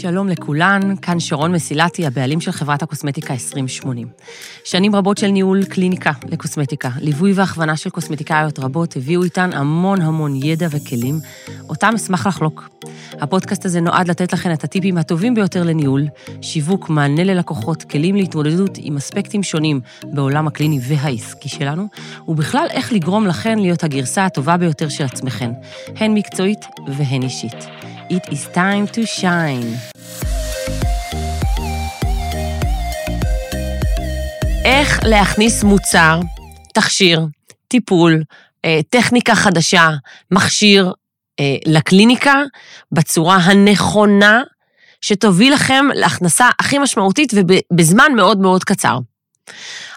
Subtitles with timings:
[0.00, 4.08] שלום לכולן, כאן שרון מסילתי, הבעלים של חברת הקוסמטיקה 2080.
[4.64, 10.36] שנים רבות של ניהול קליניקה לקוסמטיקה, ליווי והכוונה של קוסמטיקאיות רבות הביאו איתן המון המון
[10.36, 11.20] ידע וכלים,
[11.68, 12.68] אותם אשמח לחלוק.
[13.12, 16.04] הפודקאסט הזה נועד לתת לכן את הטיפים הטובים ביותר לניהול,
[16.42, 21.88] שיווק, מענה ללקוחות, כלים להתמודדות עם אספקטים שונים בעולם הקליני והעסקי שלנו,
[22.28, 25.50] ובכלל איך לגרום לכן להיות הגרסה הטובה ביותר של עצמכן,
[25.96, 27.79] הן מקצועית והן אישית.
[28.10, 29.94] It is time to shine.
[34.64, 36.20] איך להכניס מוצר,
[36.74, 37.26] תכשיר,
[37.68, 38.22] טיפול,
[38.64, 39.88] אה, טכניקה חדשה,
[40.30, 40.92] מכשיר
[41.40, 42.42] אה, לקליניקה
[42.92, 44.42] בצורה הנכונה,
[45.00, 48.98] שתוביל לכם להכנסה הכי משמעותית ובזמן מאוד מאוד קצר.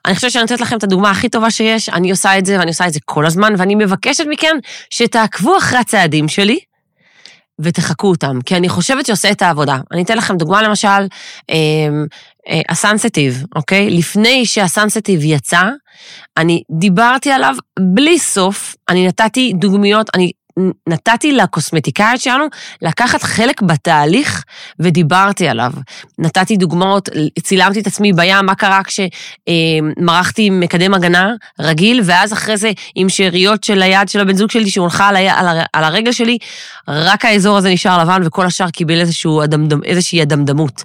[0.06, 2.70] אני חושבת שאני נותנת לכם את הדוגמה הכי טובה שיש, אני עושה את זה ואני
[2.72, 4.56] עושה את זה כל הזמן, ואני מבקשת מכם
[4.90, 6.60] שתעקבו אחרי הצעדים שלי,
[7.60, 9.78] ותחקו אותם, כי אני חושבת שעושה את העבודה.
[9.92, 11.08] אני אתן לכם דוגמה למשל,
[11.50, 12.06] אמ,
[12.50, 13.90] אה, הסנסטיב, אוקיי?
[13.90, 15.62] לפני שהסנסטיב יצא,
[16.38, 20.32] אני דיברתי עליו בלי סוף, אני נתתי דוגמיות, אני
[20.90, 22.46] נתתי לקוסמטיקאית שלנו
[22.82, 24.44] לקחת חלק בתהליך
[24.80, 25.72] ודיברתי עליו.
[26.20, 27.10] נתתי דוגמאות,
[27.42, 33.10] צילמתי את עצמי בים, מה קרה כשמרחתי עם מקדם הגנה רגיל, ואז אחרי זה עם
[33.10, 36.38] שאריות של היד של הבן זוג שלי שהונחה על, על, על הרגל שלי,
[36.88, 40.84] רק האזור הזה נשאר לבן וכל השאר קיבל איזשהו אדמדם, איזושהי אדמדמות.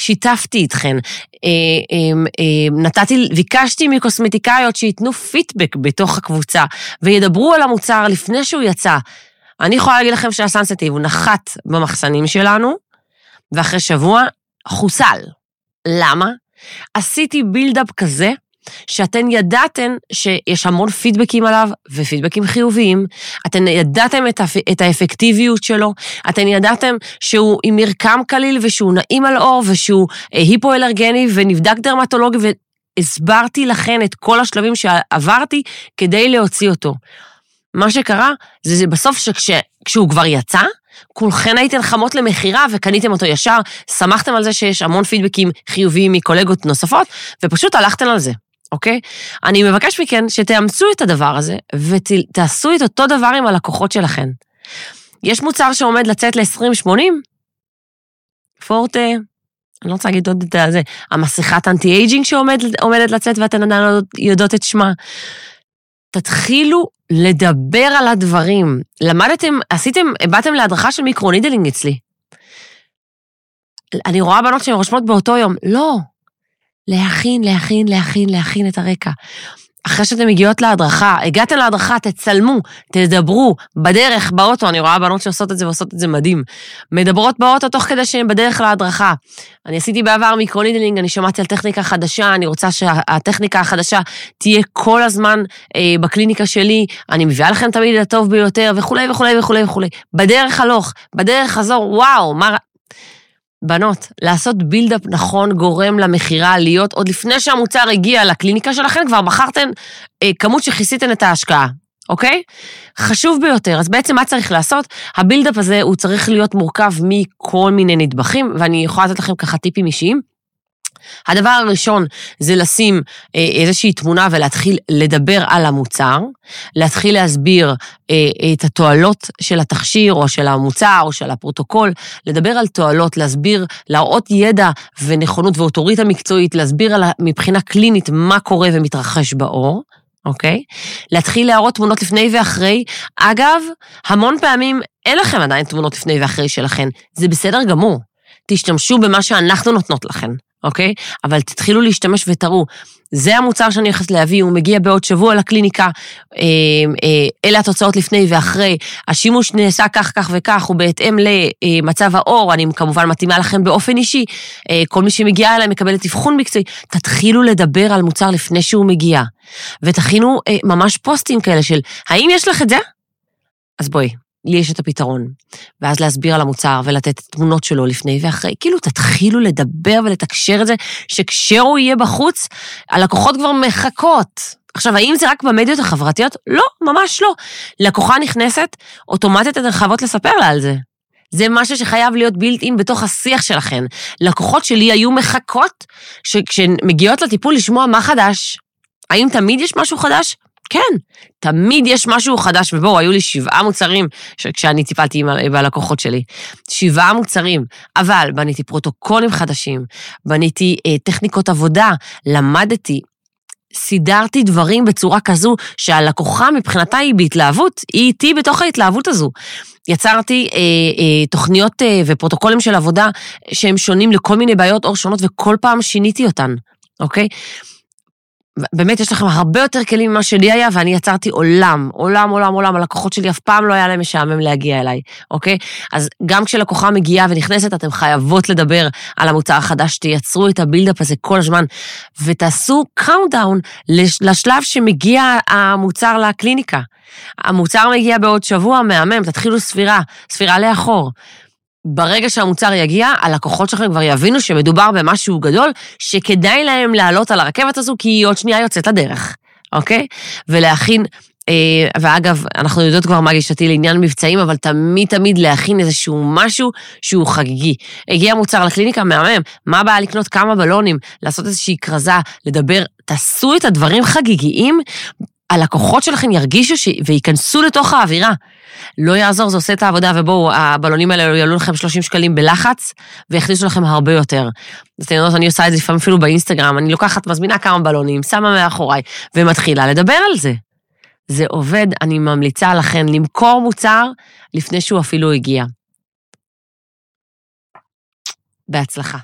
[0.00, 1.50] שיתפתי איתכן, אה,
[1.92, 6.64] אה, אה, נתתי, ביקשתי מקוסמטיקאיות שייתנו פידבק בתוך הקבוצה
[7.02, 8.98] וידברו על המוצר לפני שהוא יצא.
[9.60, 12.76] אני יכולה להגיד לכם שהסנסטיב הוא נחת במחסנים שלנו,
[13.52, 14.22] ואחרי שבוע
[14.68, 15.20] חוסל.
[15.88, 16.30] למה?
[16.94, 18.32] עשיתי בילדאפ כזה,
[18.86, 23.06] שאתן ידעתן שיש המון פידבקים עליו, ופידבקים חיוביים,
[23.46, 24.56] אתן ידעתם את, האפ...
[24.72, 25.94] את האפקטיביות שלו,
[26.28, 32.38] אתן ידעתם שהוא עם מרקם קליל ושהוא נעים על אור ושהוא אה, היפואלרגני ונבדק דרמטולוגי,
[32.98, 35.62] והסברתי לכן את כל השלבים שעברתי
[35.96, 36.94] כדי להוציא אותו.
[37.74, 40.60] מה שקרה זה, זה בסוף שכשהוא כבר יצא,
[41.12, 43.58] כולכן הייתן חמות למכירה וקניתם אותו ישר,
[43.98, 47.06] שמחתם על זה שיש המון פידבקים חיוביים מקולגות נוספות,
[47.44, 48.32] ופשוט הלכתם על זה.
[48.72, 49.00] אוקיי?
[49.44, 54.28] אני מבקש מכן שתאמצו את הדבר הזה ותעשו את אותו דבר עם הלקוחות שלכן.
[55.22, 57.00] יש מוצר שעומד לצאת ל-2080,
[58.66, 59.08] פורטה,
[59.82, 64.00] אני לא רוצה להגיד עוד את זה, המסכת anti aging שעומדת לצאת ואתן עדיין לא
[64.18, 64.92] יודעות את שמה.
[66.10, 68.80] תתחילו לדבר על הדברים.
[69.00, 71.98] למדתם, עשיתם, באתם להדרכה של microneedling אצלי.
[74.06, 75.96] אני רואה בנות שהן רושמות באותו יום, לא,
[76.90, 79.10] להכין, להכין, להכין, להכין את הרקע.
[79.86, 82.58] אחרי שאתן מגיעות להדרכה, הגעתן להדרכה, תצלמו,
[82.92, 86.42] תדברו, בדרך, באוטו, אני רואה בנות שעושות את זה ועושות את זה מדהים.
[86.92, 89.14] מדברות באוטו תוך כדי שהן בדרך להדרכה.
[89.66, 94.00] אני עשיתי בעבר מיקרונידלינג, אני שמעתי על טכניקה חדשה, אני רוצה שהטכניקה החדשה
[94.38, 95.42] תהיה כל הזמן
[95.76, 99.88] אה, בקליניקה שלי, אני מביאה לכם תמיד את הטוב ביותר, וכולי וכולי וכולי וכולי.
[100.14, 102.56] בדרך הלוך, בדרך חזור, וואו, מה,
[103.62, 109.70] בנות, לעשות build-up נכון גורם למכירה להיות, עוד לפני שהמוצר הגיע לקליניקה שלכם, כבר מכרתן
[110.22, 111.68] אה, כמות שכיסיתן את ההשקעה,
[112.08, 112.42] אוקיי?
[112.98, 113.78] חשוב ביותר.
[113.78, 114.86] אז בעצם מה צריך לעשות?
[115.16, 119.58] ה build-up הזה הוא צריך להיות מורכב מכל מיני נדבכים, ואני יכולה לתת לכם ככה
[119.58, 120.29] טיפים אישיים.
[121.26, 122.06] הדבר הראשון
[122.38, 123.02] זה לשים
[123.36, 126.18] אה, איזושהי תמונה ולהתחיל לדבר על המוצר,
[126.76, 127.74] להתחיל להסביר
[128.10, 131.92] אה, את התועלות של התכשיר או של המוצר או של הפרוטוקול,
[132.26, 134.70] לדבר על תועלות, להסביר, להראות ידע
[135.02, 139.82] ונכונות ואוטוריטה מקצועית, להסביר על, מבחינה קלינית מה קורה ומתרחש בעור.
[140.24, 140.62] אוקיי?
[141.12, 142.84] להתחיל להראות תמונות לפני ואחרי.
[143.16, 143.62] אגב,
[144.06, 148.00] המון פעמים אין לכם עדיין תמונות לפני ואחרי שלכם, זה בסדר גמור.
[148.46, 150.30] תשתמשו במה שאנחנו נותנות לכם.
[150.64, 150.94] אוקיי?
[151.24, 152.66] אבל תתחילו להשתמש ותראו,
[153.12, 155.88] זה המוצר שאני הולכת להביא, הוא מגיע בעוד שבוע לקליניקה,
[156.36, 156.42] אה,
[157.04, 158.76] אה, אלה התוצאות לפני ואחרי,
[159.08, 161.16] השימוש נעשה כך, כך וכך, הוא בהתאם
[161.62, 164.24] למצב האור, אני כמובן מתאימה לכם באופן אישי,
[164.70, 168.86] אה, כל מי שמגיע אליי מקבל את אבחון מקצועי, תתחילו לדבר על מוצר לפני שהוא
[168.86, 169.22] מגיע,
[169.82, 172.78] ותכינו ממש פוסטים כאלה של, האם יש לך את זה?
[173.78, 174.08] אז בואי,
[174.44, 175.26] לי יש את הפתרון.
[175.80, 178.54] ואז להסביר על המוצר ולתת תמונות שלו לפני ואחרי.
[178.60, 180.74] כאילו, תתחילו לדבר ולתקשר את זה,
[181.08, 182.48] שכשהוא יהיה בחוץ,
[182.90, 184.60] הלקוחות כבר מחכות.
[184.74, 186.36] עכשיו, האם זה רק במדיות החברתיות?
[186.46, 187.34] לא, ממש לא.
[187.80, 188.76] לקוחה נכנסת,
[189.08, 190.74] אוטומטית אתן חייבות לספר לה על זה.
[191.30, 193.84] זה משהו שחייב להיות בילט אין בתוך השיח שלכן.
[194.20, 195.84] לקוחות שלי היו מחכות
[196.24, 198.58] שכשהן מגיעות לטיפול לשמוע מה חדש.
[199.10, 200.36] האם תמיד יש משהו חדש?
[200.70, 200.96] כן,
[201.38, 204.08] תמיד יש משהו חדש, ובואו, היו לי שבעה מוצרים
[204.54, 205.22] כשאני טיפלתי
[205.52, 206.22] בלקוחות שלי.
[206.70, 207.64] שבעה מוצרים,
[207.96, 209.84] אבל בניתי פרוטוקולים חדשים,
[210.24, 211.90] בניתי אה, טכניקות עבודה,
[212.26, 213.00] למדתי,
[213.74, 219.30] סידרתי דברים בצורה כזו שהלקוחה מבחינתה היא בהתלהבות, היא איתי בתוך ההתלהבות הזו.
[219.88, 223.08] יצרתי אה, אה, תוכניות אה, ופרוטוקולים של עבודה
[223.52, 226.54] שהם שונים לכל מיני בעיות אור שונות, וכל פעם שיניתי אותן,
[227.00, 227.28] אוקיי?
[228.72, 232.76] באמת, יש לכם הרבה יותר כלים ממה שלי היה, ואני יצרתי עולם, עולם, עולם, עולם.
[232.76, 235.00] הלקוחות שלי אף פעם לא היה להם משעמם להגיע אליי,
[235.30, 235.58] אוקיי?
[235.92, 241.00] אז גם כשלקוחה מגיעה ונכנסת, אתן חייבות לדבר על המוצר החדש, תייצרו את ה build-up
[241.00, 241.64] הזה כל הזמן,
[242.22, 243.60] ותעשו countdown
[244.22, 246.80] לשלב שמגיע המוצר לקליניקה.
[247.38, 250.00] המוצר מגיע בעוד שבוע, מהמם, תתחילו ספירה,
[250.30, 251.10] ספירה לאחור.
[251.84, 257.78] ברגע שהמוצר יגיע, הלקוחות שלכם כבר יבינו שמדובר במשהו גדול, שכדאי להם לעלות על הרכבת
[257.78, 259.36] הזו, כי היא עוד שנייה יוצאת לדרך,
[259.72, 260.06] אוקיי?
[260.48, 261.04] ולהכין,
[261.48, 266.70] אה, ואגב, אנחנו יודעות כבר מה גישתי לעניין מבצעים, אבל תמיד תמיד להכין איזשהו משהו
[267.02, 267.74] שהוא חגיגי.
[268.08, 272.12] הגיע מוצר לקליניקה, מהמם, מה הבעיה לקנות כמה בלונים, לעשות איזושהי כרזה,
[272.46, 274.80] לדבר, תעשו את הדברים חגיגיים,
[275.50, 276.88] הלקוחות שלכם ירגישו ש...
[277.04, 278.32] וייכנסו לתוך האווירה.
[278.98, 282.94] לא יעזור, זה עושה את העבודה, ובואו, הבלונים האלה יעלו לכם 30 שקלים בלחץ,
[283.30, 284.48] ויכניסו לכם הרבה יותר.
[285.00, 288.22] אז אתם יודעות, אני עושה את זה לפעמים אפילו באינסטגרם, אני לוקחת, מזמינה כמה בלונים,
[288.22, 289.02] שמה מאחוריי,
[289.36, 290.52] ומתחילה לדבר על זה.
[291.28, 294.06] זה עובד, אני ממליצה לכן למכור מוצר
[294.54, 295.64] לפני שהוא אפילו הגיע.
[298.68, 299.18] בהצלחה.